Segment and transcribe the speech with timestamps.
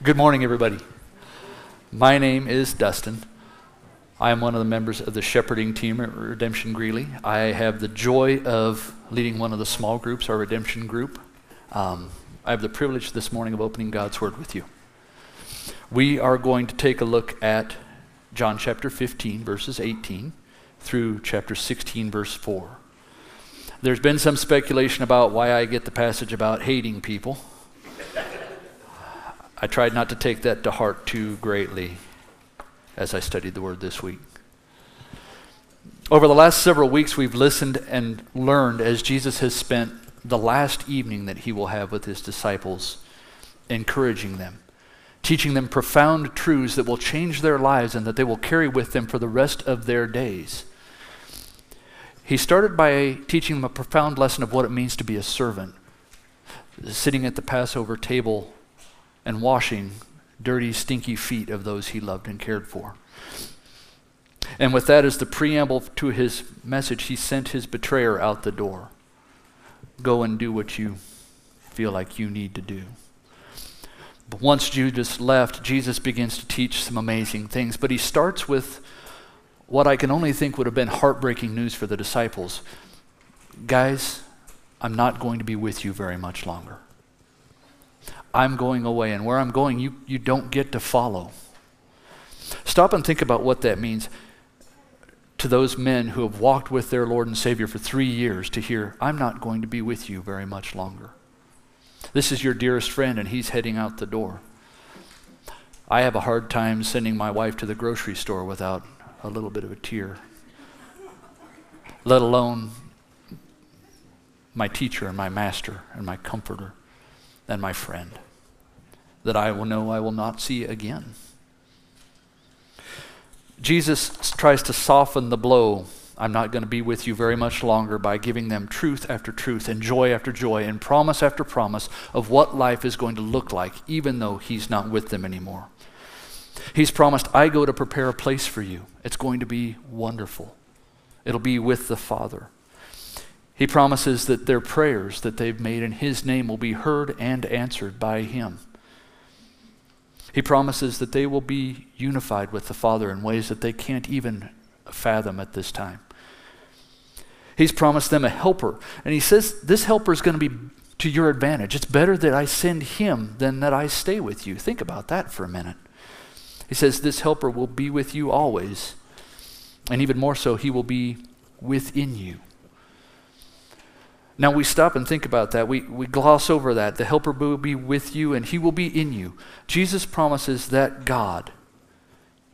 [0.00, 0.78] Good morning, everybody.
[1.90, 3.24] My name is Dustin.
[4.20, 7.08] I am one of the members of the shepherding team at Redemption Greeley.
[7.24, 11.20] I have the joy of leading one of the small groups, our Redemption group.
[11.72, 12.10] Um,
[12.44, 14.66] I have the privilege this morning of opening God's Word with you.
[15.90, 17.74] We are going to take a look at
[18.32, 20.32] John chapter 15, verses 18
[20.78, 22.78] through chapter 16, verse 4.
[23.82, 27.38] There's been some speculation about why I get the passage about hating people.
[29.60, 31.96] I tried not to take that to heart too greatly
[32.96, 34.20] as I studied the Word this week.
[36.12, 39.92] Over the last several weeks, we've listened and learned as Jesus has spent
[40.24, 42.98] the last evening that he will have with his disciples,
[43.68, 44.60] encouraging them,
[45.24, 48.92] teaching them profound truths that will change their lives and that they will carry with
[48.92, 50.66] them for the rest of their days.
[52.22, 55.22] He started by teaching them a profound lesson of what it means to be a
[55.22, 55.74] servant,
[56.84, 58.52] sitting at the Passover table
[59.28, 59.90] and washing
[60.42, 62.94] dirty, stinky feet of those he loved and cared for.
[64.58, 68.50] And with that as the preamble to his message, he sent his betrayer out the
[68.50, 68.88] door.
[70.00, 70.94] Go and do what you
[71.60, 72.84] feel like you need to do.
[74.30, 77.76] But once Judas left, Jesus begins to teach some amazing things.
[77.76, 78.80] But he starts with
[79.66, 82.62] what I can only think would have been heartbreaking news for the disciples.
[83.66, 84.22] Guys,
[84.80, 86.78] I'm not going to be with you very much longer.
[88.38, 91.32] I'm going away, and where I'm going, you, you don't get to follow.
[92.64, 94.08] Stop and think about what that means
[95.38, 98.60] to those men who have walked with their Lord and Savior for three years to
[98.60, 101.10] hear, I'm not going to be with you very much longer.
[102.12, 104.40] This is your dearest friend, and he's heading out the door.
[105.88, 108.86] I have a hard time sending my wife to the grocery store without
[109.24, 110.18] a little bit of a tear,
[112.04, 112.70] let alone
[114.54, 116.74] my teacher and my master and my comforter
[117.48, 118.12] and my friend
[119.28, 121.12] that I will know I will not see again.
[123.60, 125.84] Jesus tries to soften the blow.
[126.16, 129.30] I'm not going to be with you very much longer by giving them truth after
[129.30, 133.20] truth and joy after joy and promise after promise of what life is going to
[133.20, 135.68] look like, even though He's not with them anymore.
[136.74, 138.86] He's promised, I go to prepare a place for you.
[139.04, 140.56] It's going to be wonderful.
[141.26, 142.48] It'll be with the Father.
[143.54, 147.44] He promises that their prayers that they've made in His name will be heard and
[147.44, 148.60] answered by Him.
[150.32, 154.08] He promises that they will be unified with the Father in ways that they can't
[154.08, 154.50] even
[154.86, 156.00] fathom at this time.
[157.56, 160.54] He's promised them a helper, and He says this helper is going to be
[160.98, 161.74] to your advantage.
[161.74, 164.56] It's better that I send Him than that I stay with you.
[164.56, 165.76] Think about that for a minute.
[166.68, 168.94] He says this helper will be with you always,
[169.90, 171.16] and even more so, He will be
[171.60, 172.38] within you.
[174.40, 175.66] Now we stop and think about that.
[175.66, 176.94] We, we gloss over that.
[176.94, 179.36] The Helper will be with you and He will be in you.
[179.66, 181.52] Jesus promises that God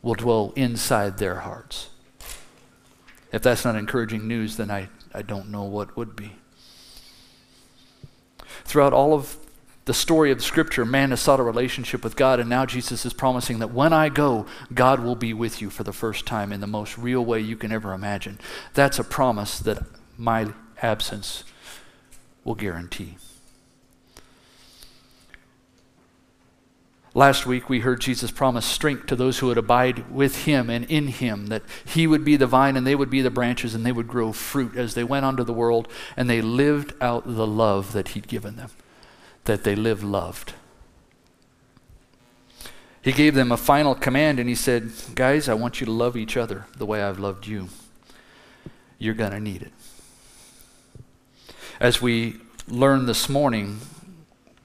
[0.01, 1.89] will dwell inside their hearts.
[3.31, 6.33] If that's not encouraging news, then I, I don't know what would be.
[8.63, 9.37] Throughout all of
[9.85, 13.13] the story of Scripture, man has sought a relationship with God, and now Jesus is
[13.13, 16.61] promising that when I go, God will be with you for the first time in
[16.61, 18.39] the most real way you can ever imagine.
[18.73, 19.83] That's a promise that
[20.17, 21.43] my absence
[22.45, 23.17] will guarantee.
[27.13, 30.83] Last week, we heard Jesus promise strength to those who would abide with him and
[30.85, 33.85] in him, that he would be the vine and they would be the branches and
[33.85, 37.47] they would grow fruit as they went onto the world and they lived out the
[37.47, 38.69] love that he'd given them,
[39.45, 40.53] that they lived loved.
[43.01, 46.17] He gave them a final command and he said, Guys, I want you to love
[46.17, 47.69] each other the way I've loved you.
[48.99, 49.74] You're going to need it.
[51.79, 52.37] As we
[52.69, 53.81] learn this morning,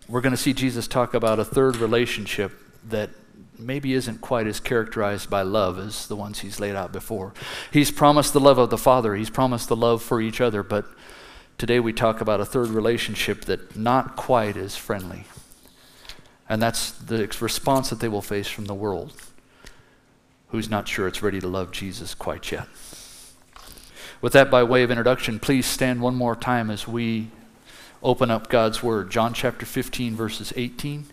[0.09, 2.53] we're going to see Jesus talk about a third relationship
[2.89, 3.11] that
[3.59, 7.35] maybe isn't quite as characterized by love as the ones he's laid out before.
[7.73, 10.87] He's promised the love of the Father, he's promised the love for each other, but
[11.59, 15.25] today we talk about a third relationship that not quite is friendly.
[16.49, 19.21] And that's the response that they will face from the world,
[20.51, 22.69] who's not sure it's ready to love Jesus quite yet.
[24.21, 27.29] With that, by way of introduction, please stand one more time as we
[28.03, 29.11] open up God's Word.
[29.11, 31.07] John chapter 15, verses 18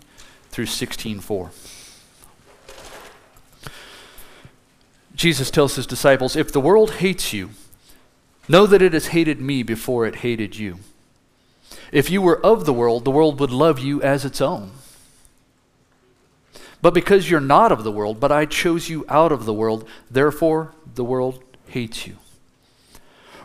[0.49, 1.51] through 16, 4.
[5.15, 7.51] Jesus tells his disciples, If the world hates you,
[8.49, 10.79] know that it has hated me before it hated you.
[11.93, 14.71] If you were of the world, the world would love you as its own.
[16.81, 19.87] But because you're not of the world, but I chose you out of the world,
[20.11, 22.17] therefore the world hates you.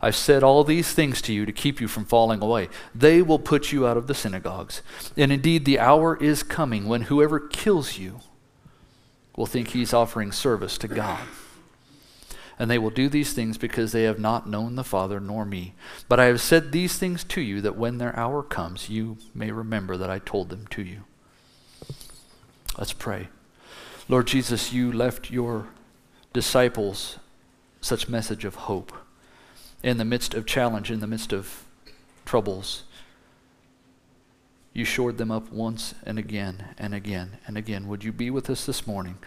[0.00, 2.68] I've said all these things to you to keep you from falling away.
[2.94, 4.80] They will put you out of the synagogues.
[5.16, 8.20] And indeed, the hour is coming when whoever kills you
[9.36, 11.20] will think he's offering service to God.
[12.60, 15.74] And they will do these things because they have not known the Father nor me.
[16.08, 19.50] But I have said these things to you that when their hour comes, you may
[19.50, 21.04] remember that I told them to you.
[22.76, 23.28] Let's pray.
[24.08, 25.68] Lord Jesus, you left your
[26.32, 27.18] disciples
[27.80, 28.92] such message of hope
[29.82, 31.64] in the midst of challenge, in the midst of
[32.24, 32.84] troubles.
[34.72, 37.88] You shored them up once and again and again and again.
[37.88, 39.18] Would you be with us this morning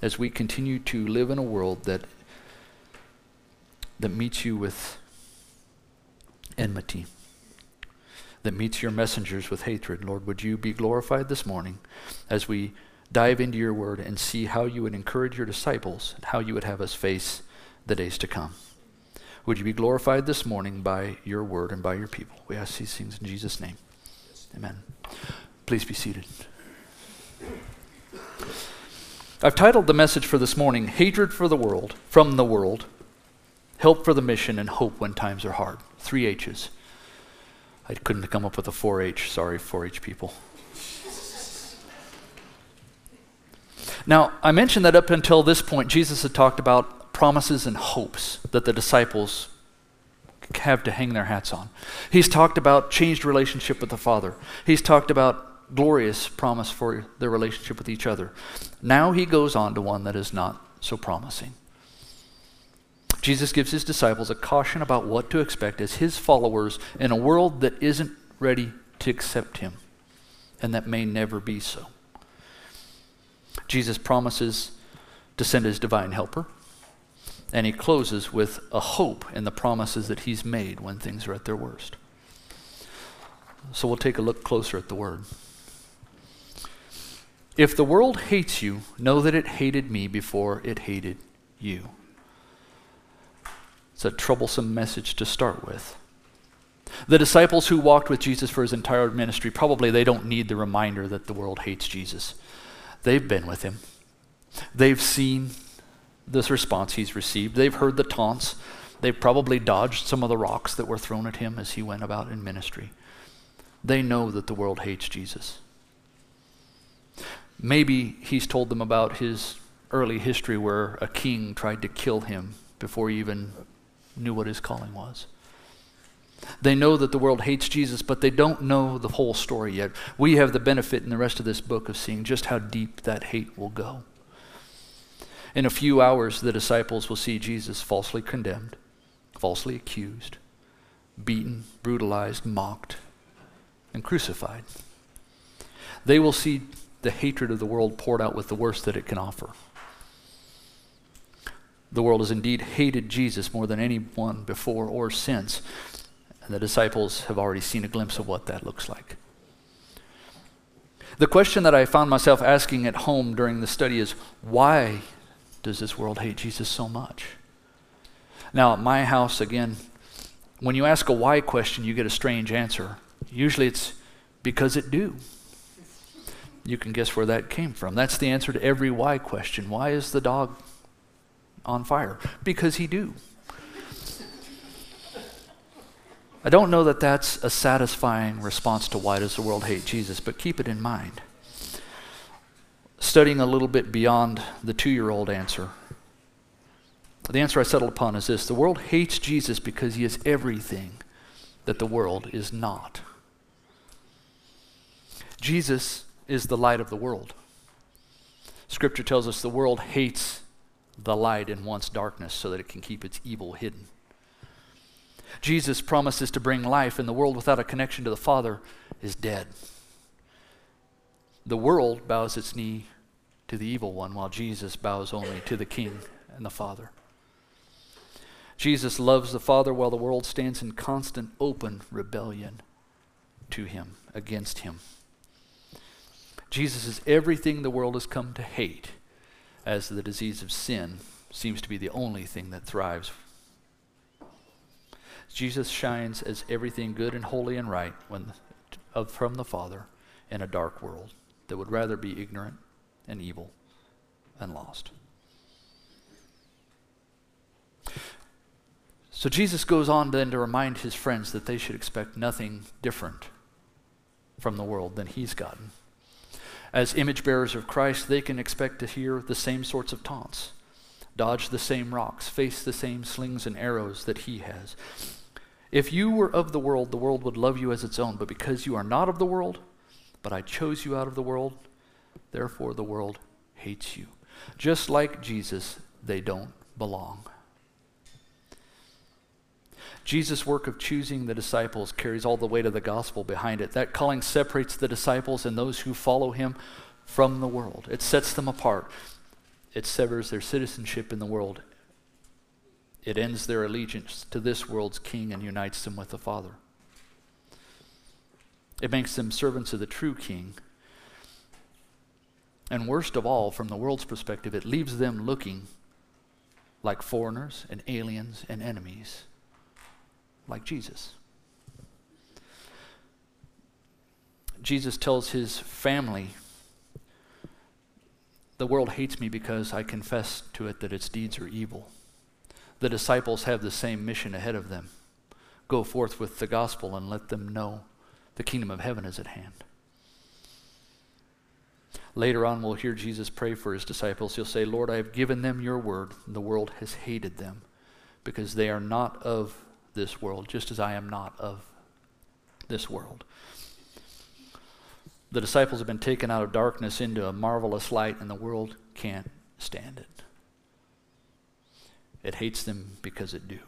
[0.00, 2.02] as we continue to live in a world that,
[3.98, 4.98] that meets you with
[6.56, 7.06] enmity,
[8.42, 10.04] that meets your messengers with hatred?
[10.04, 11.78] Lord, would you be glorified this morning
[12.28, 12.72] as we
[13.10, 16.54] dive into your word and see how you would encourage your disciples and how you
[16.54, 17.42] would have us face
[17.86, 18.54] the days to come?
[19.50, 22.38] Would you be glorified this morning by your word and by your people?
[22.46, 23.78] We ask these things in Jesus' name.
[24.56, 24.84] Amen.
[25.66, 26.24] Please be seated.
[29.42, 32.84] I've titled the message for this morning Hatred for the World, from the World,
[33.78, 35.78] Help for the Mission, and Hope When Times Are Hard.
[35.98, 36.68] Three H's.
[37.88, 39.32] I couldn't come up with a 4 H.
[39.32, 40.32] Sorry, 4 H people.
[44.06, 48.38] Now, I mentioned that up until this point, Jesus had talked about promises and hopes
[48.50, 49.48] that the disciples
[50.56, 51.70] have to hang their hats on.
[52.10, 54.34] He's talked about changed relationship with the Father.
[54.66, 58.32] He's talked about glorious promise for their relationship with each other.
[58.82, 61.54] Now he goes on to one that is not so promising.
[63.22, 67.16] Jesus gives his disciples a caution about what to expect as his followers in a
[67.16, 69.74] world that isn't ready to accept him
[70.62, 71.86] and that may never be so.
[73.68, 74.72] Jesus promises
[75.36, 76.46] to send his divine helper.
[77.52, 81.34] And he closes with a hope in the promises that he's made when things are
[81.34, 81.96] at their worst.
[83.72, 85.24] So we'll take a look closer at the word.
[87.56, 91.18] If the world hates you, know that it hated me before it hated
[91.58, 91.90] you.
[93.92, 95.96] It's a troublesome message to start with.
[97.06, 100.56] The disciples who walked with Jesus for his entire ministry, probably they don't need the
[100.56, 102.34] reminder that the world hates Jesus.
[103.02, 103.78] They've been with him.
[104.74, 105.50] They've seen
[106.30, 107.56] this response he's received.
[107.56, 108.54] They've heard the taunts.
[109.00, 112.02] They've probably dodged some of the rocks that were thrown at him as he went
[112.02, 112.90] about in ministry.
[113.82, 115.58] They know that the world hates Jesus.
[117.60, 119.56] Maybe he's told them about his
[119.90, 123.52] early history where a king tried to kill him before he even
[124.16, 125.26] knew what his calling was.
[126.62, 129.90] They know that the world hates Jesus, but they don't know the whole story yet.
[130.16, 133.02] We have the benefit in the rest of this book of seeing just how deep
[133.02, 134.04] that hate will go.
[135.54, 138.76] In a few hours, the disciples will see Jesus falsely condemned,
[139.38, 140.36] falsely accused,
[141.22, 142.96] beaten, brutalized, mocked,
[143.92, 144.62] and crucified.
[146.04, 146.62] They will see
[147.02, 149.50] the hatred of the world poured out with the worst that it can offer.
[151.92, 155.60] The world has indeed hated Jesus more than anyone before or since,
[156.44, 159.16] and the disciples have already seen a glimpse of what that looks like.
[161.18, 165.00] The question that I found myself asking at home during the study is why
[165.62, 167.26] does this world hate Jesus so much?
[168.52, 169.76] Now, at my house, again,
[170.58, 172.96] when you ask a why question, you get a strange answer.
[173.30, 173.94] Usually it's
[174.42, 175.16] because it do.
[176.64, 177.94] You can guess where that came from.
[177.94, 179.70] That's the answer to every why question.
[179.70, 180.56] Why is the dog
[181.64, 182.18] on fire?
[182.42, 183.14] Because he do.
[186.42, 190.20] I don't know that that's a satisfying response to why does the world hate Jesus,
[190.20, 191.20] but keep it in mind
[193.00, 195.70] studying a little bit beyond the two year old answer.
[197.28, 200.92] The answer I settled upon is this the world hates Jesus because he is everything
[201.64, 203.00] that the world is not.
[205.40, 207.34] Jesus is the light of the world.
[208.68, 210.42] Scripture tells us the world hates
[211.02, 213.86] the light and wants darkness so that it can keep its evil hidden.
[215.40, 218.60] Jesus promises to bring life, and the world without a connection to the Father
[219.00, 219.46] is dead.
[221.46, 222.86] The world bows its knee
[223.48, 225.98] to the evil one, while Jesus bows only to the King
[226.36, 226.90] and the Father.
[228.56, 232.60] Jesus loves the Father while the world stands in constant, open rebellion
[233.50, 234.80] to him, against him.
[236.50, 238.90] Jesus is everything the world has come to hate,
[239.64, 240.98] as the disease of sin
[241.32, 243.12] seems to be the only thing that thrives.
[245.32, 248.34] Jesus shines as everything good and holy and right when,
[248.94, 249.86] of, from the Father
[250.30, 251.14] in a dark world
[251.50, 252.54] that would rather be ignorant
[253.06, 253.50] and evil
[254.40, 254.90] and lost.
[259.10, 263.26] So Jesus goes on then to remind his friends that they should expect nothing different
[264.38, 265.72] from the world than he's gotten.
[266.72, 270.52] As image bearers of Christ, they can expect to hear the same sorts of taunts,
[271.16, 274.76] dodge the same rocks, face the same slings and arrows that he has.
[275.70, 278.28] If you were of the world, the world would love you as its own, but
[278.28, 279.58] because you are not of the world,
[280.22, 281.54] but I chose you out of the world,
[282.32, 283.18] therefore the world
[283.54, 284.06] hates you.
[284.56, 287.24] Just like Jesus, they don't belong.
[290.04, 293.72] Jesus' work of choosing the disciples carries all the weight of the gospel behind it.
[293.72, 296.56] That calling separates the disciples and those who follow him
[297.04, 298.90] from the world, it sets them apart.
[299.74, 301.62] It severs their citizenship in the world.
[303.04, 306.56] It ends their allegiance to this world's king and unites them with the Father.
[308.80, 310.54] It makes them servants of the true king.
[312.70, 315.66] And worst of all, from the world's perspective, it leaves them looking
[316.82, 319.24] like foreigners and aliens and enemies
[320.48, 321.14] like Jesus.
[324.62, 326.28] Jesus tells his family,
[328.58, 331.88] The world hates me because I confess to it that its deeds are evil.
[332.80, 334.90] The disciples have the same mission ahead of them
[335.70, 337.82] go forth with the gospel and let them know
[338.40, 339.64] the kingdom of heaven is at hand.
[342.14, 344.34] Later on, we'll hear Jesus pray for his disciples.
[344.34, 347.60] He'll say, Lord, I have given them your word, and the world has hated them
[348.24, 349.54] because they are not of
[349.92, 351.66] this world, just as I am not of
[352.68, 353.24] this world.
[355.30, 358.76] The disciples have been taken out of darkness into a marvelous light, and the world
[358.94, 360.22] can't stand it.
[362.22, 363.58] It hates them because it do.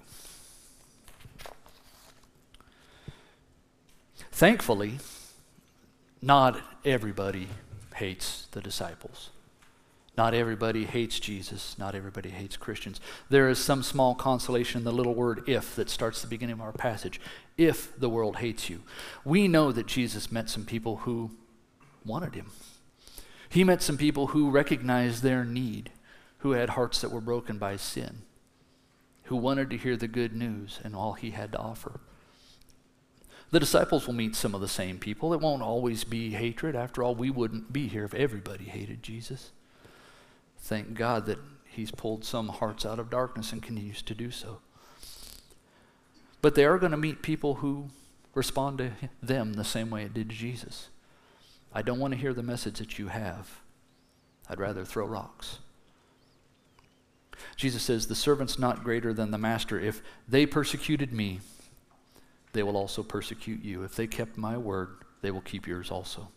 [4.32, 4.98] Thankfully,
[6.22, 7.48] not everybody
[7.94, 9.30] hates the disciples.
[10.16, 11.76] Not everybody hates Jesus.
[11.78, 13.00] Not everybody hates Christians.
[13.30, 16.60] There is some small consolation in the little word if that starts the beginning of
[16.60, 17.20] our passage.
[17.56, 18.80] If the world hates you.
[19.24, 21.30] We know that Jesus met some people who
[22.04, 22.50] wanted him.
[23.48, 25.90] He met some people who recognized their need,
[26.38, 28.22] who had hearts that were broken by sin,
[29.24, 32.00] who wanted to hear the good news and all he had to offer.
[33.52, 35.34] The disciples will meet some of the same people.
[35.34, 36.74] It won't always be hatred.
[36.74, 39.52] After all, we wouldn't be here if everybody hated Jesus.
[40.58, 44.60] Thank God that He's pulled some hearts out of darkness and continues to do so.
[46.40, 47.90] But they are going to meet people who
[48.34, 48.92] respond to
[49.22, 50.88] them the same way it did to Jesus.
[51.74, 53.60] I don't want to hear the message that you have.
[54.48, 55.58] I'd rather throw rocks.
[57.56, 59.78] Jesus says, The servant's not greater than the master.
[59.78, 61.40] If they persecuted me,
[62.52, 63.82] they will also persecute you.
[63.82, 66.28] If they kept my word, they will keep yours also.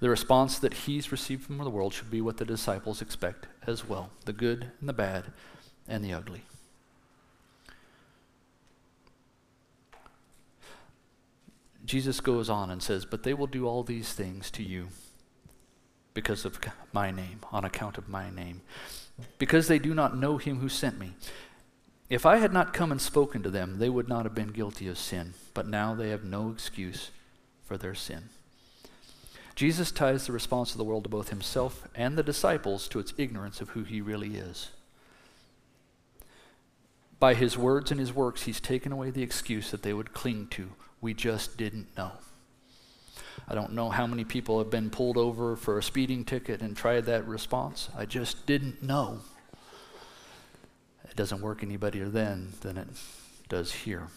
[0.00, 3.86] The response that he's received from the world should be what the disciples expect as
[3.86, 5.32] well the good and the bad
[5.86, 6.42] and the ugly.
[11.84, 14.88] Jesus goes on and says, But they will do all these things to you
[16.14, 16.58] because of
[16.92, 18.62] my name, on account of my name,
[19.38, 21.14] because they do not know him who sent me.
[22.08, 24.86] If I had not come and spoken to them, they would not have been guilty
[24.86, 27.10] of sin, but now they have no excuse
[27.64, 28.28] for their sin.
[29.56, 33.14] Jesus ties the response of the world to both himself and the disciples to its
[33.16, 34.70] ignorance of who he really is.
[37.18, 40.48] By his words and his works, he's taken away the excuse that they would cling
[40.48, 40.68] to.
[41.00, 42.12] We just didn't know.
[43.48, 46.76] I don't know how many people have been pulled over for a speeding ticket and
[46.76, 47.88] tried that response.
[47.96, 49.20] I just didn't know.
[51.16, 52.88] It doesn't work any better then than it
[53.48, 54.08] does here.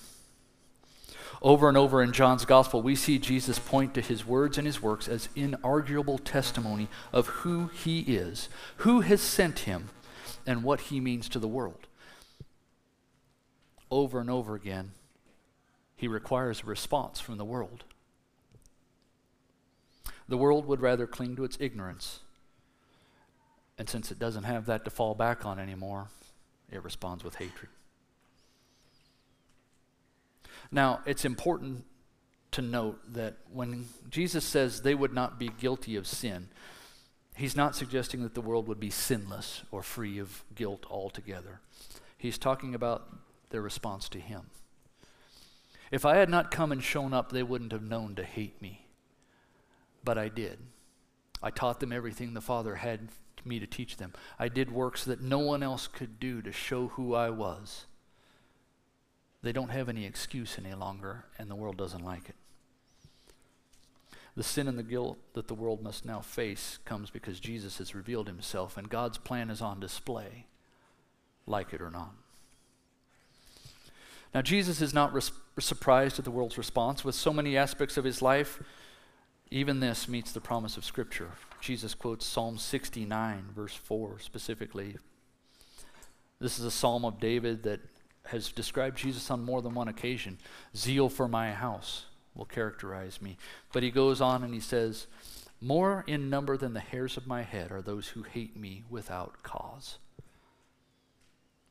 [1.42, 4.82] Over and over in John's gospel, we see Jesus point to his words and his
[4.82, 9.92] works as inarguable testimony of who he is, who has sent him,
[10.46, 11.88] and what he means to the world.
[13.90, 14.92] Over and over again,
[15.96, 17.86] he requires a response from the world.
[20.28, 22.20] The world would rather cling to its ignorance
[23.78, 26.10] And since it doesn't have that to fall back on anymore,
[26.72, 27.70] it responds with hatred.
[30.72, 31.86] Now, it's important
[32.52, 36.50] to note that when Jesus says they would not be guilty of sin,
[37.36, 41.62] he's not suggesting that the world would be sinless or free of guilt altogether.
[42.18, 43.08] He's talking about
[43.50, 44.50] their response to him.
[45.92, 48.86] If I had not come and shown up, they wouldn't have known to hate me.
[50.04, 50.60] But I did.
[51.42, 53.10] I taught them everything the Father had
[53.46, 54.14] me to teach them.
[54.38, 57.86] I did works that no one else could do to show who I was.
[59.42, 62.36] They don't have any excuse any longer, and the world doesn't like it.
[64.36, 67.96] The sin and the guilt that the world must now face comes because Jesus has
[67.96, 70.46] revealed himself, and God's plan is on display,
[71.46, 72.14] like it or not.
[74.34, 77.04] Now, Jesus is not res- surprised at the world's response.
[77.04, 78.62] With so many aspects of his life,
[79.50, 81.32] even this meets the promise of Scripture.
[81.62, 84.98] Jesus quotes Psalm 69, verse 4 specifically.
[86.40, 87.82] This is a psalm of David that
[88.28, 90.38] has described Jesus on more than one occasion.
[90.76, 93.38] Zeal for my house will characterize me.
[93.74, 95.08] But he goes on and he says,
[95.60, 99.44] More in number than the hairs of my head are those who hate me without
[99.44, 99.98] cause.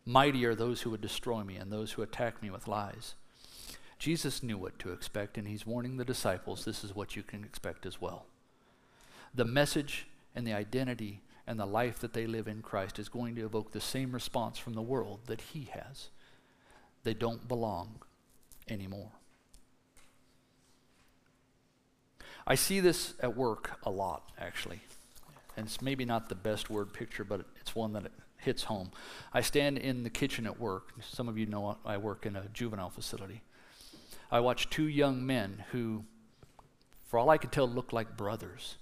[0.04, 3.14] Mighty are those who would destroy me and those who attack me with lies.
[3.98, 7.44] Jesus knew what to expect, and he's warning the disciples this is what you can
[7.44, 8.26] expect as well.
[9.34, 13.34] The message and the identity and the life that they live in Christ is going
[13.36, 16.08] to evoke the same response from the world that he has.
[17.04, 18.02] They don't belong
[18.68, 19.12] anymore.
[22.46, 24.80] I see this at work a lot, actually.
[25.56, 28.90] And it's maybe not the best word picture, but it's one that hits home.
[29.32, 30.92] I stand in the kitchen at work.
[31.02, 33.42] Some of you know I work in a juvenile facility.
[34.30, 36.04] I watch two young men who,
[37.06, 38.76] for all I could tell, look like brothers.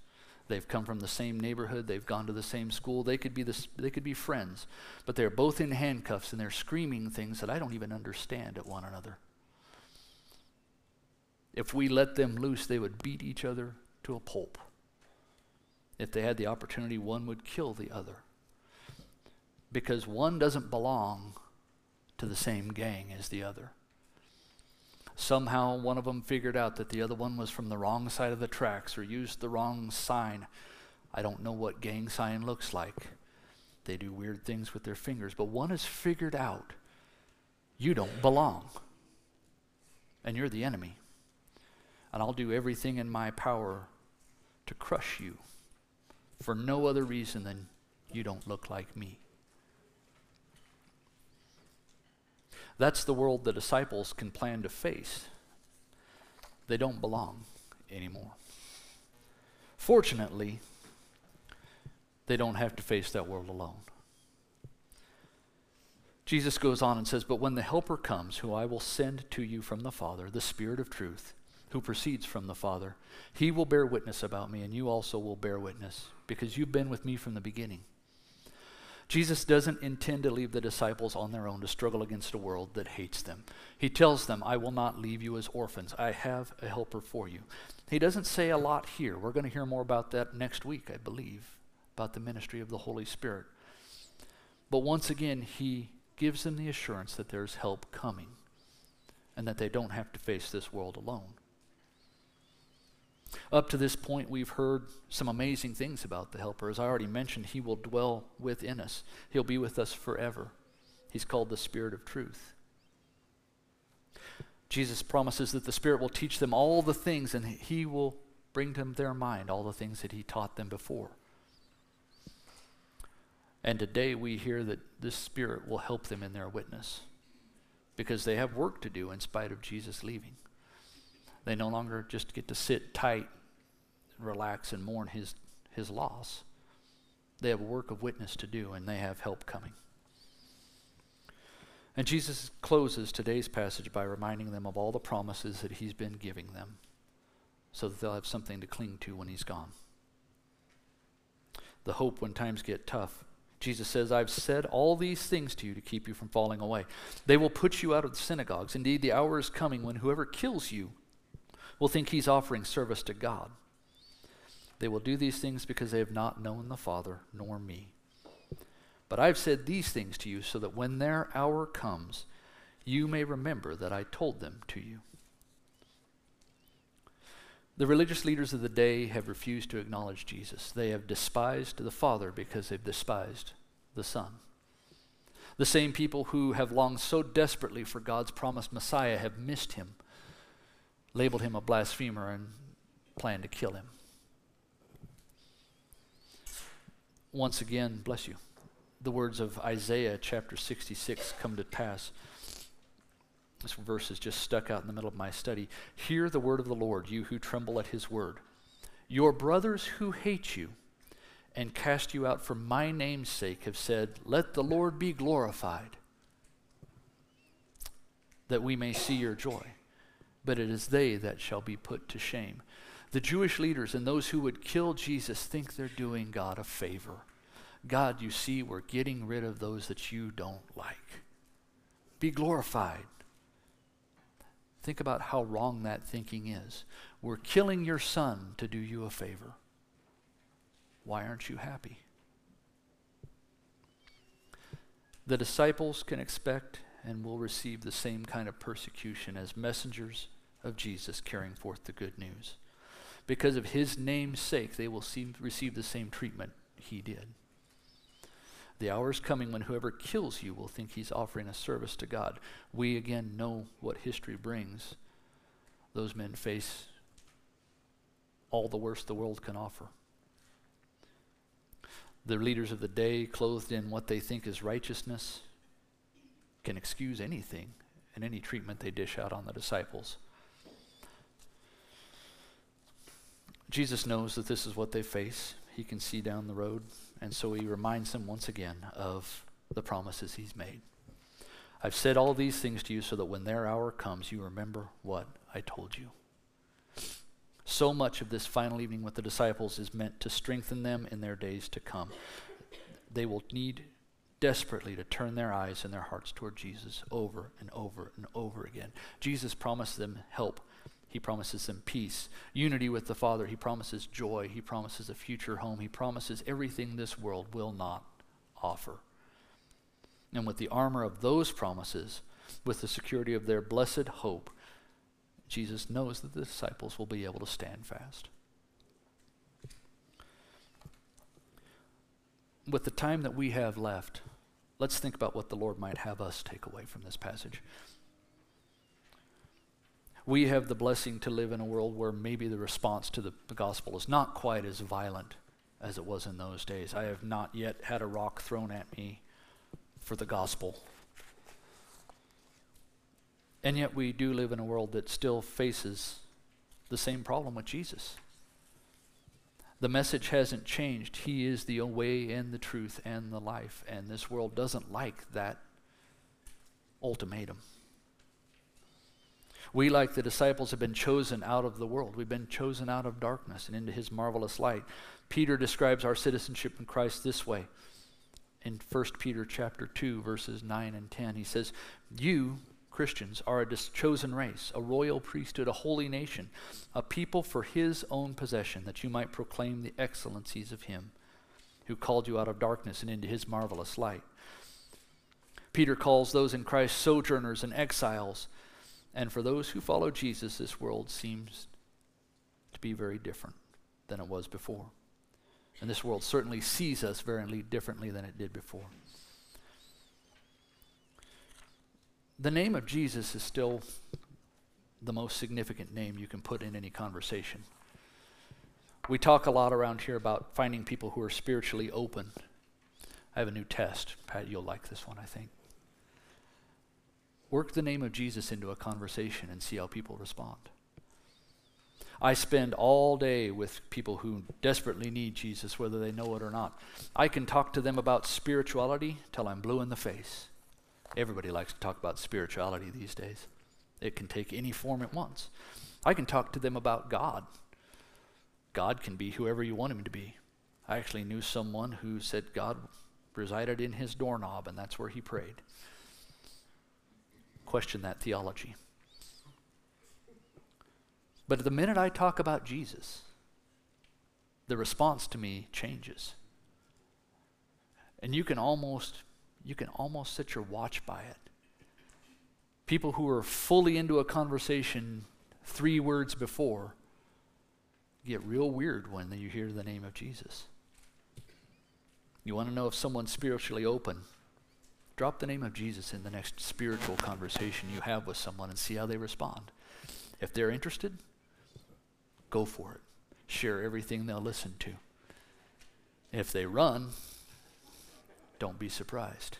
[0.48, 1.86] They've come from the same neighborhood.
[1.86, 3.02] They've gone to the same school.
[3.02, 4.66] They could be the, they could be friends,
[5.04, 8.66] but they're both in handcuffs and they're screaming things that I don't even understand at
[8.66, 9.18] one another.
[11.54, 14.58] If we let them loose, they would beat each other to a pulp.
[15.98, 18.18] If they had the opportunity, one would kill the other.
[19.72, 21.34] Because one doesn't belong
[22.18, 23.72] to the same gang as the other.
[25.16, 28.32] Somehow one of them figured out that the other one was from the wrong side
[28.32, 30.46] of the tracks or used the wrong sign.
[31.14, 33.08] I don't know what gang sign looks like.
[33.84, 36.74] They do weird things with their fingers, but one has figured out
[37.78, 38.68] you don't belong.
[40.22, 40.96] And you're the enemy.
[42.12, 43.88] And I'll do everything in my power
[44.66, 45.38] to crush you
[46.42, 47.68] for no other reason than
[48.12, 49.18] you don't look like me.
[52.78, 55.26] That's the world the disciples can plan to face.
[56.68, 57.44] They don't belong
[57.90, 58.32] anymore.
[59.76, 60.58] Fortunately,
[62.26, 63.76] they don't have to face that world alone.
[66.26, 69.42] Jesus goes on and says, But when the Helper comes, who I will send to
[69.42, 71.34] you from the Father, the Spirit of truth,
[71.70, 72.96] who proceeds from the Father,
[73.32, 76.88] he will bear witness about me, and you also will bear witness, because you've been
[76.88, 77.84] with me from the beginning.
[79.08, 82.70] Jesus doesn't intend to leave the disciples on their own to struggle against a world
[82.74, 83.44] that hates them.
[83.78, 85.94] He tells them, I will not leave you as orphans.
[85.96, 87.40] I have a helper for you.
[87.88, 89.16] He doesn't say a lot here.
[89.16, 91.56] We're going to hear more about that next week, I believe,
[91.96, 93.44] about the ministry of the Holy Spirit.
[94.70, 98.28] But once again, he gives them the assurance that there's help coming
[99.36, 101.35] and that they don't have to face this world alone.
[103.52, 106.68] Up to this point, we've heard some amazing things about the Helper.
[106.68, 110.50] As I already mentioned, He will dwell within us, He'll be with us forever.
[111.10, 112.54] He's called the Spirit of truth.
[114.68, 118.16] Jesus promises that the Spirit will teach them all the things and He will
[118.52, 121.10] bring to their mind all the things that He taught them before.
[123.62, 127.02] And today we hear that this Spirit will help them in their witness
[127.96, 130.36] because they have work to do in spite of Jesus leaving.
[131.44, 133.28] They no longer just get to sit tight
[134.18, 135.34] relax and mourn his,
[135.70, 136.42] his loss.
[137.40, 139.72] They have a work of witness to do, and they have help coming.
[141.96, 146.12] And Jesus closes today's passage by reminding them of all the promises that he's been
[146.12, 146.76] giving them
[147.72, 149.72] so that they'll have something to cling to when he's gone.
[151.84, 153.24] The hope when times get tough.
[153.60, 156.84] Jesus says, I've said all these things to you to keep you from falling away.
[157.24, 158.74] They will put you out of the synagogues.
[158.74, 160.90] Indeed, the hour is coming when whoever kills you
[161.78, 163.50] will think he's offering service to God.
[164.78, 167.88] They will do these things because they have not known the Father nor me.
[169.08, 172.26] But I've said these things to you so that when their hour comes,
[172.84, 175.00] you may remember that I told them to you.
[177.78, 180.72] The religious leaders of the day have refused to acknowledge Jesus.
[180.72, 183.52] They have despised the Father because they've despised
[183.94, 184.38] the Son.
[185.58, 189.94] The same people who have longed so desperately for God's promised Messiah have missed him,
[191.12, 192.48] labeled him a blasphemer, and
[193.18, 193.90] planned to kill him.
[197.36, 198.34] Once again, bless you,
[199.02, 202.10] the words of Isaiah chapter 66 come to pass.
[203.60, 205.68] This verse has just stuck out in the middle of my study.
[205.94, 208.38] Hear the word of the Lord, you who tremble at his word.
[209.06, 210.70] Your brothers who hate you
[211.54, 215.98] and cast you out for my name's sake have said, Let the Lord be glorified,
[218.48, 219.74] that we may see your joy.
[220.42, 222.62] But it is they that shall be put to shame.
[223.12, 227.24] The Jewish leaders and those who would kill Jesus think they're doing God a favor.
[227.86, 231.22] God, you see, we're getting rid of those that you don't like.
[232.18, 233.06] Be glorified.
[234.82, 236.84] Think about how wrong that thinking is.
[237.22, 239.54] We're killing your son to do you a favor.
[241.04, 242.00] Why aren't you happy?
[245.26, 250.28] The disciples can expect and will receive the same kind of persecution as messengers
[250.62, 252.56] of Jesus carrying forth the good news.
[253.26, 257.26] Because of his name's sake, they will see, receive the same treatment he did.
[258.78, 262.06] The hour is coming when whoever kills you will think he's offering a service to
[262.06, 262.38] God.
[262.72, 264.94] We again know what history brings.
[265.94, 266.84] Those men face
[268.50, 269.86] all the worst the world can offer.
[272.26, 275.40] The leaders of the day, clothed in what they think is righteousness,
[276.64, 277.74] can excuse anything
[278.14, 280.16] and any treatment they dish out on the disciples.
[283.70, 285.54] Jesus knows that this is what they face.
[285.74, 286.82] He can see down the road.
[287.20, 290.82] And so he reminds them once again of the promises he's made.
[291.82, 294.88] I've said all these things to you so that when their hour comes, you remember
[295.02, 296.10] what I told you.
[297.64, 301.20] So much of this final evening with the disciples is meant to strengthen them in
[301.20, 302.10] their days to come.
[303.12, 303.84] They will need
[304.38, 308.64] desperately to turn their eyes and their hearts toward Jesus over and over and over
[308.64, 308.92] again.
[309.20, 310.60] Jesus promised them help
[311.08, 313.46] he promises them peace, unity with the Father.
[313.46, 314.50] He promises joy.
[314.52, 315.78] He promises a future home.
[315.78, 318.04] He promises everything this world will not
[318.62, 318.98] offer.
[320.34, 322.22] And with the armor of those promises,
[322.64, 324.50] with the security of their blessed hope,
[325.48, 328.28] Jesus knows that the disciples will be able to stand fast.
[332.68, 334.22] With the time that we have left,
[334.80, 337.62] let's think about what the Lord might have us take away from this passage
[340.26, 343.32] we have the blessing to live in a world where maybe the response to the,
[343.54, 345.36] gospel is not quite as violent
[345.80, 346.94] as it was in those days.
[346.94, 349.20] I have not yet had a rock thrown at me
[350.00, 350.80] for the gospel.
[353.62, 356.20] And yet we do live in a world that still faces
[356.88, 358.16] the same problem with Jesus.
[359.80, 361.18] The message hasn't changed.
[361.18, 363.84] He is the way and the truth and the life.
[363.88, 365.58] And this world doesn't like that
[367.02, 367.58] ultimatum.
[369.72, 372.16] We, like the disciples, have been chosen out of the world.
[372.16, 374.84] We've been chosen out of darkness and into his marvelous light.
[375.28, 377.66] Peter describes our citizenship in Christ this way.
[378.62, 381.72] In 1 Peter chapter 2 verses 9 and 10, he says,
[382.16, 382.58] "You
[382.90, 386.48] Christians are a chosen race, a royal priesthood, a holy nation,
[386.94, 391.12] a people for his own possession, that you might proclaim the excellencies of him
[391.86, 394.22] who called you out of darkness and into his marvelous light."
[395.72, 398.48] Peter calls those in Christ sojourners and exiles
[399.16, 401.68] and for those who follow Jesus, this world seems
[402.74, 403.56] to be very different
[404.08, 404.84] than it was before.
[405.80, 408.84] And this world certainly sees us very differently than it did before.
[412.38, 413.80] The name of Jesus is still
[415.00, 417.64] the most significant name you can put in any conversation.
[419.08, 422.32] We talk a lot around here about finding people who are spiritually open.
[423.34, 424.16] I have a new test.
[424.26, 425.48] Pat, you'll like this one, I think.
[427.50, 430.56] Work the name of Jesus into a conversation and see how people respond.
[432.20, 436.50] I spend all day with people who desperately need Jesus, whether they know it or
[436.50, 436.80] not.
[437.14, 440.48] I can talk to them about spirituality till I'm blue in the face.
[441.16, 443.46] Everybody likes to talk about spirituality these days.
[444.00, 445.50] It can take any form it wants.
[446.04, 447.44] I can talk to them about God.
[448.72, 450.36] God can be whoever you want him to be.
[450.88, 452.76] I actually knew someone who said God
[453.34, 455.56] resided in his doorknob, and that's where he prayed
[457.66, 458.74] question that theology.
[461.48, 463.22] But the minute I talk about Jesus,
[464.68, 466.34] the response to me changes.
[468.20, 469.22] And you can almost
[469.66, 471.36] you can almost set your watch by it.
[472.86, 475.24] People who are fully into a conversation
[475.64, 476.94] 3 words before
[478.24, 480.66] get real weird when you hear the name of Jesus.
[482.44, 484.20] You want to know if someone's spiritually open?
[485.16, 488.78] Drop the name of Jesus in the next spiritual conversation you have with someone and
[488.78, 489.72] see how they respond.
[490.42, 491.16] If they're interested,
[492.50, 493.00] go for it.
[493.46, 494.90] Share everything they'll listen to.
[496.32, 497.08] If they run,
[498.58, 499.56] don't be surprised.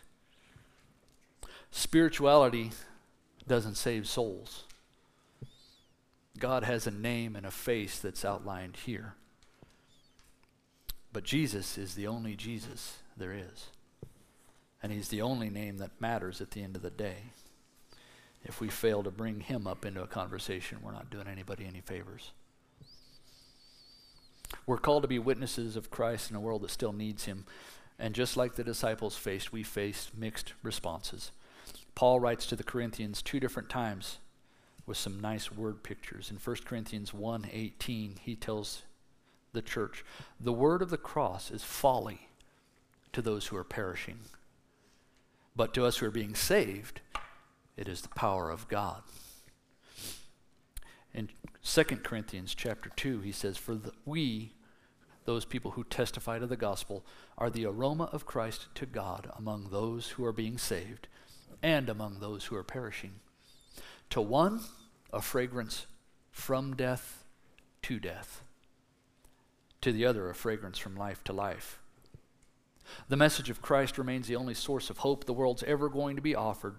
[1.71, 2.71] Spirituality
[3.47, 4.63] doesn't save souls.
[6.37, 9.15] God has a name and a face that's outlined here.
[11.11, 13.71] But Jesus is the only Jesus there is.
[14.81, 17.31] And he's the only name that matters at the end of the day.
[18.43, 21.81] If we fail to bring him up into a conversation, we're not doing anybody any
[21.81, 22.31] favors.
[24.65, 27.45] We're called to be witnesses of Christ in a world that still needs him.
[27.99, 31.31] And just like the disciples faced, we faced mixed responses.
[31.95, 34.19] Paul writes to the Corinthians two different times
[34.85, 36.31] with some nice word pictures.
[36.31, 38.83] In 1 Corinthians 1:18, he tells
[39.51, 40.05] the church,
[40.39, 42.29] "The word of the cross is folly
[43.13, 44.19] to those who are perishing,
[45.57, 47.01] but to us who are being saved,
[47.75, 49.03] it is the power of God."
[51.13, 51.29] In
[51.63, 54.53] 2 Corinthians chapter 2, he says, "For the, we
[55.27, 57.05] those people who testify to the gospel
[57.37, 61.09] are the aroma of Christ to God among those who are being saved
[61.61, 63.19] and among those who are perishing.
[64.11, 64.61] To one,
[65.11, 65.85] a fragrance
[66.31, 67.25] from death
[67.83, 68.41] to death.
[69.81, 71.79] To the other, a fragrance from life to life.
[73.09, 76.21] The message of Christ remains the only source of hope the world's ever going to
[76.21, 76.75] be offered,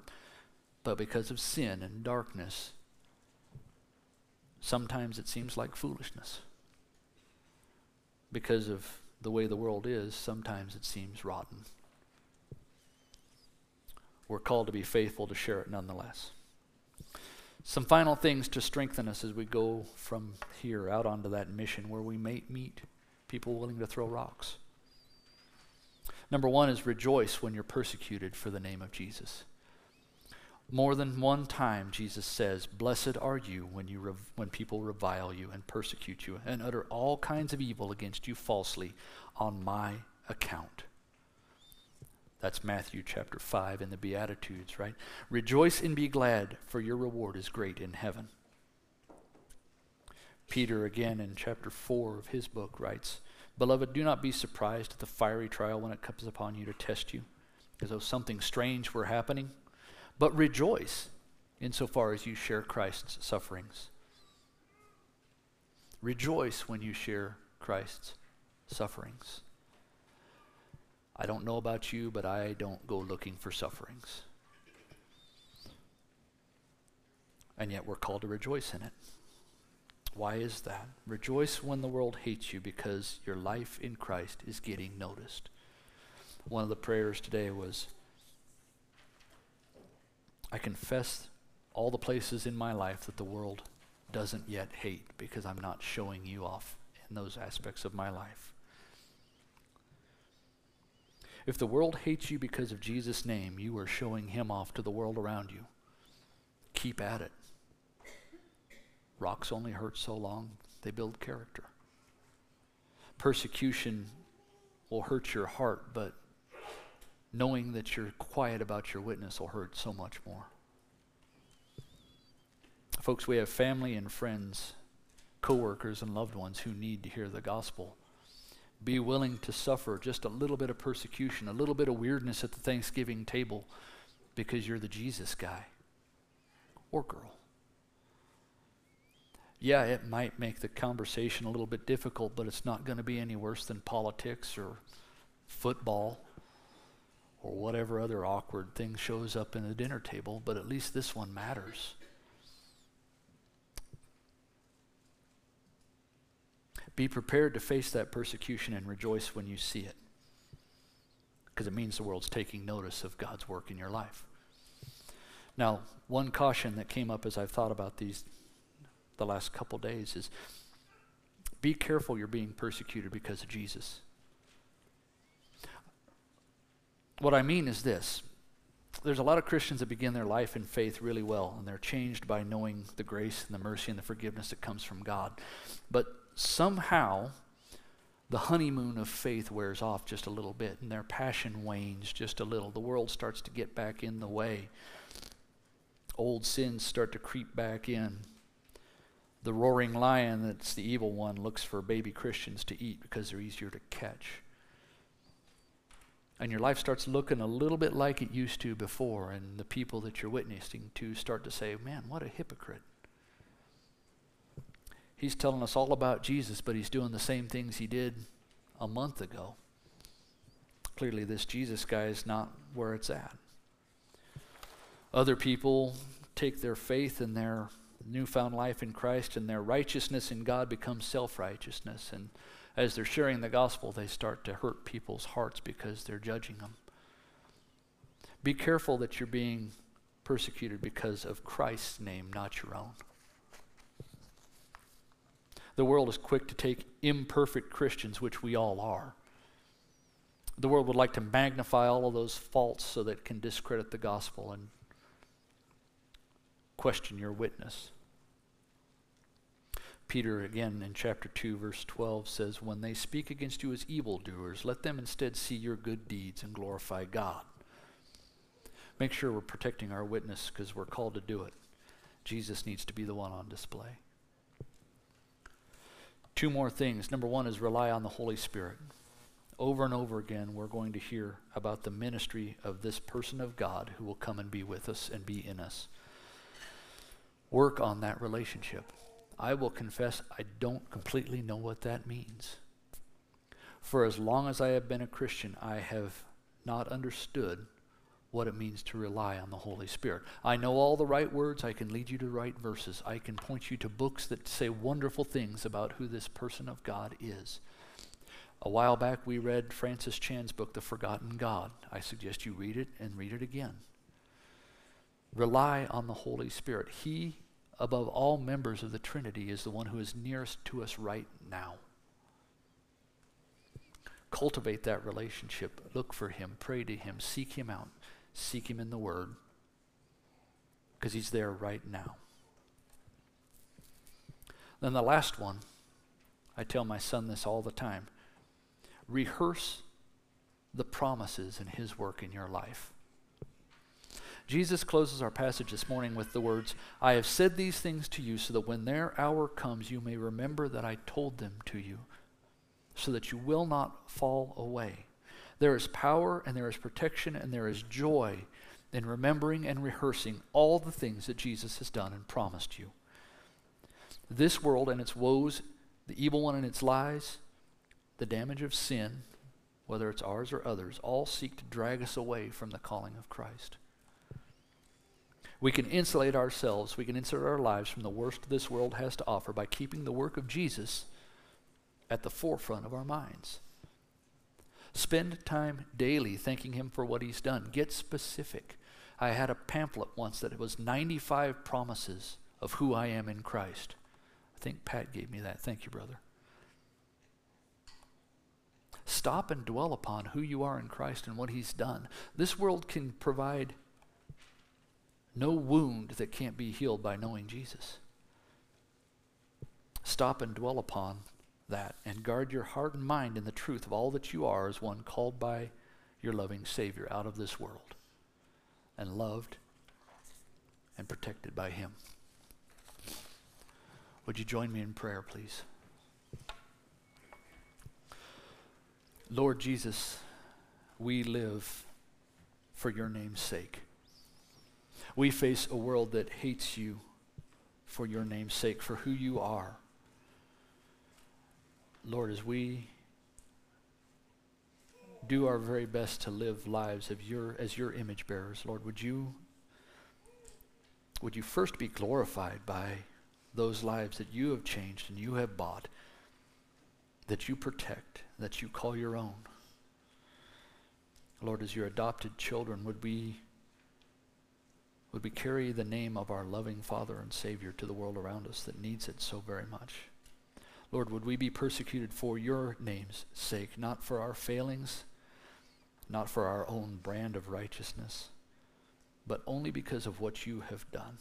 [0.85, 2.73] but because of sin and darkness,
[4.61, 6.41] sometimes it seems like foolishness.
[8.31, 11.65] Because of the way the world is, sometimes it seems rotten.
[14.29, 16.33] We're called to be faithful to share it nonetheless.
[17.65, 21.89] Some final things to strengthen us as we go from here out onto that mission
[21.89, 22.83] where we may meet
[23.27, 24.57] people willing to throw rocks.
[26.31, 29.45] Number one is rejoice when you're persecuted for the name of Jesus.
[30.71, 35.33] More than one time, Jesus says, Blessed are you when, you rev- when people revile
[35.33, 38.93] you and persecute you and utter all kinds of evil against you falsely
[39.37, 39.95] on my
[40.29, 40.85] account.
[42.41, 44.95] That's Matthew chapter 5 in the Beatitudes, right?
[45.31, 48.29] Rejoice and be glad, for your reward is great in heaven.
[50.49, 53.21] Peter, again in chapter 4 of his book, writes
[53.59, 56.73] Beloved, do not be surprised at the fiery trial when it comes upon you to
[56.73, 57.23] test you,
[57.83, 59.51] as though something strange were happening,
[60.19, 61.11] but rejoice
[61.61, 63.91] insofar as you share Christ's sufferings.
[66.01, 68.15] Rejoice when you share Christ's
[68.69, 69.41] sufferings.
[71.17, 74.23] I don't know about you, but I don't go looking for sufferings.
[77.57, 78.93] And yet we're called to rejoice in it.
[80.19, 80.89] Why is that?
[81.07, 85.49] Rejoice when the world hates you because your life in Christ is getting noticed.
[86.49, 87.87] One of the prayers today was
[90.51, 91.29] I confess
[91.73, 93.63] all the places in my life that the world
[94.11, 96.77] doesn't yet hate because I'm not showing you off
[97.09, 98.53] in those aspects of my life.
[101.47, 104.83] If the world hates you because of Jesus' name, you are showing him off to
[104.83, 105.67] the world around you.
[106.75, 107.31] Keep at it.
[109.19, 110.51] Rocks only hurt so long,
[110.83, 111.65] they build character.
[113.19, 114.07] Persecution
[114.91, 116.15] will hurt your heart, but
[117.33, 120.47] knowing that you're quiet about your witness will hurt so much more.
[123.01, 124.75] Folks, we have family and friends,
[125.41, 127.97] coworkers and loved ones who need to hear the gospel
[128.83, 132.45] be willing to suffer just a little bit of persecution, a little bit of weirdness
[132.45, 133.67] at the Thanksgiving table
[134.35, 135.67] because you're the Jesus guy
[136.93, 137.38] or girl.
[139.61, 143.03] Yeah, it might make the conversation a little bit difficult, but it's not going to
[143.03, 144.81] be any worse than politics or
[145.49, 146.21] football
[147.43, 151.15] or whatever other awkward thing shows up in the dinner table, but at least this
[151.15, 151.95] one matters.
[156.95, 159.95] Be prepared to face that persecution and rejoice when you see it.
[161.47, 164.25] Because it means the world's taking notice of God's work in your life.
[165.57, 168.25] Now, one caution that came up as I've thought about these
[169.19, 170.31] the last couple days is
[171.61, 174.01] be careful you're being persecuted because of Jesus.
[177.21, 178.23] What I mean is this
[179.05, 181.79] there's a lot of Christians that begin their life in faith really well, and they're
[181.79, 185.41] changed by knowing the grace and the mercy and the forgiveness that comes from God.
[185.91, 187.31] But somehow
[188.31, 192.41] the honeymoon of faith wears off just a little bit and their passion wanes just
[192.41, 192.71] a little.
[192.71, 194.69] The world starts to get back in the way.
[196.17, 198.19] Old sins start to creep back in.
[199.43, 203.41] The roaring lion that's the evil one looks for baby Christians to eat because they're
[203.41, 204.43] easier to catch.
[206.41, 209.65] And your life starts looking a little bit like it used to before, and the
[209.65, 212.83] people that you're witnessing to start to say, Man, what a hypocrite.
[215.17, 218.15] He's telling us all about Jesus, but he's doing the same things he did
[218.81, 219.57] a month ago.
[220.97, 223.37] Clearly, this Jesus guy is not where it's at.
[225.13, 225.95] Other people
[226.37, 227.69] take their faith and their
[228.11, 232.11] newfound life in Christ and their righteousness in God becomes self righteousness.
[232.13, 232.31] And
[232.77, 236.75] as they're sharing the gospel, they start to hurt people's hearts because they're judging them.
[238.43, 239.73] Be careful that you're being
[240.25, 242.91] persecuted because of Christ's name, not your own.
[245.77, 249.15] The world is quick to take imperfect Christians, which we all are.
[250.59, 253.93] The world would like to magnify all of those faults so that it can discredit
[253.93, 254.69] the gospel and
[256.77, 257.91] question your witness.
[260.09, 264.65] Peter, again in chapter 2, verse 12, says, When they speak against you as evildoers,
[264.65, 267.43] let them instead see your good deeds and glorify God.
[268.99, 271.53] Make sure we're protecting our witness because we're called to do it.
[272.25, 273.99] Jesus needs to be the one on display.
[276.35, 277.11] Two more things.
[277.11, 278.79] Number one is rely on the Holy Spirit.
[279.59, 283.57] Over and over again, we're going to hear about the ministry of this person of
[283.57, 285.89] God who will come and be with us and be in us.
[287.51, 288.85] Work on that relationship.
[289.39, 292.57] I will confess I don't completely know what that means.
[293.81, 296.25] For as long as I have been a Christian, I have
[296.65, 297.67] not understood
[298.31, 300.23] what it means to rely on the Holy Spirit.
[300.45, 301.65] I know all the right words.
[301.65, 303.03] I can lead you to right verses.
[303.07, 306.83] I can point you to books that say wonderful things about who this person of
[306.83, 307.61] God is.
[308.61, 311.71] A while back, we read Francis Chan's book, The Forgotten God.
[311.91, 313.77] I suggest you read it and read it again.
[315.35, 316.89] Rely on the Holy Spirit.
[317.05, 317.39] He
[317.79, 321.27] above all members of the Trinity, is the one who is nearest to us right
[321.51, 321.75] now.
[324.31, 325.81] Cultivate that relationship.
[325.95, 326.57] Look for him.
[326.59, 327.21] Pray to him.
[327.21, 327.89] Seek him out.
[328.35, 329.35] Seek him in the Word
[330.99, 332.17] because he's there right now.
[334.81, 335.61] Then the last one,
[336.57, 338.09] I tell my son this all the time
[339.09, 339.83] rehearse
[340.75, 342.93] the promises in his work in your life.
[344.49, 348.23] Jesus closes our passage this morning with the words, I have said these things to
[348.23, 351.79] you so that when their hour comes, you may remember that I told them to
[351.79, 351.99] you,
[352.95, 355.05] so that you will not fall away.
[355.59, 358.39] There is power and there is protection and there is joy
[358.91, 362.93] in remembering and rehearsing all the things that Jesus has done and promised you.
[364.31, 365.61] This world and its woes,
[366.07, 367.37] the evil one and its lies,
[368.17, 369.25] the damage of sin,
[369.87, 373.29] whether it's ours or others, all seek to drag us away from the calling of
[373.29, 373.77] Christ.
[375.61, 379.17] We can insulate ourselves, we can insulate our lives from the worst this world has
[379.17, 381.07] to offer by keeping the work of Jesus
[382.09, 383.61] at the forefront of our minds.
[384.93, 387.69] Spend time daily thanking Him for what He's done.
[387.73, 388.77] Get specific.
[389.21, 393.97] I had a pamphlet once that was 95 promises of who I am in Christ.
[394.57, 395.61] I think Pat gave me that.
[395.61, 396.21] Thank you, brother.
[399.05, 402.09] Stop and dwell upon who you are in Christ and what He's done.
[402.37, 403.75] This world can provide
[405.39, 407.99] no wound that can't be healed by knowing Jesus.
[410.03, 411.21] Stop and dwell upon
[411.69, 414.69] that and guard your heart and mind in the truth of all that you are
[414.69, 415.71] as one called by
[416.21, 417.95] your loving Savior out of this world
[418.97, 419.59] and loved
[420.97, 421.93] and protected by Him.
[424.27, 425.63] Would you join me in prayer, please?
[429.31, 430.19] Lord Jesus,
[430.99, 431.85] we live
[432.73, 433.81] for your name's sake.
[435.19, 437.01] We face a world that hates you
[437.87, 439.77] for your name's sake, for who you are.
[442.05, 442.87] Lord, as we
[445.27, 449.03] do our very best to live lives of your as your image bearers, Lord, would
[449.03, 449.35] you
[451.21, 452.99] would you first be glorified by
[453.53, 455.89] those lives that you have changed and you have bought,
[457.27, 459.35] that you protect, that you call your own.
[461.43, 463.41] Lord, as your adopted children, would we
[465.13, 468.47] would we carry the name of our loving Father and Savior to the world around
[468.47, 469.95] us that needs it so very much?
[470.91, 475.05] Lord, would we be persecuted for your name's sake, not for our failings,
[476.09, 478.29] not for our own brand of righteousness,
[479.27, 481.19] but only because of what you have done?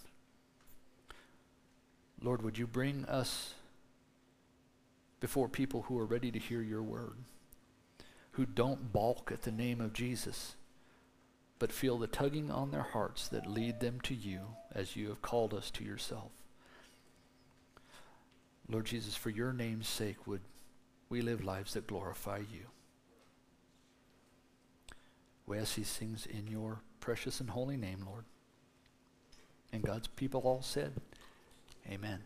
[2.21, 3.53] Lord, would you bring us
[5.19, 7.17] before people who are ready to hear your word,
[8.31, 10.55] who don't balk at the name of Jesus,
[11.59, 14.41] but feel the tugging on their hearts that lead them to you
[14.73, 16.31] as you have called us to yourself.
[18.69, 20.41] Lord Jesus, for your name's sake, would
[21.09, 22.67] we live lives that glorify you.
[25.45, 28.25] We ask these things in your precious and holy name, Lord.
[29.71, 30.93] And God's people all said,
[31.89, 32.19] Amen.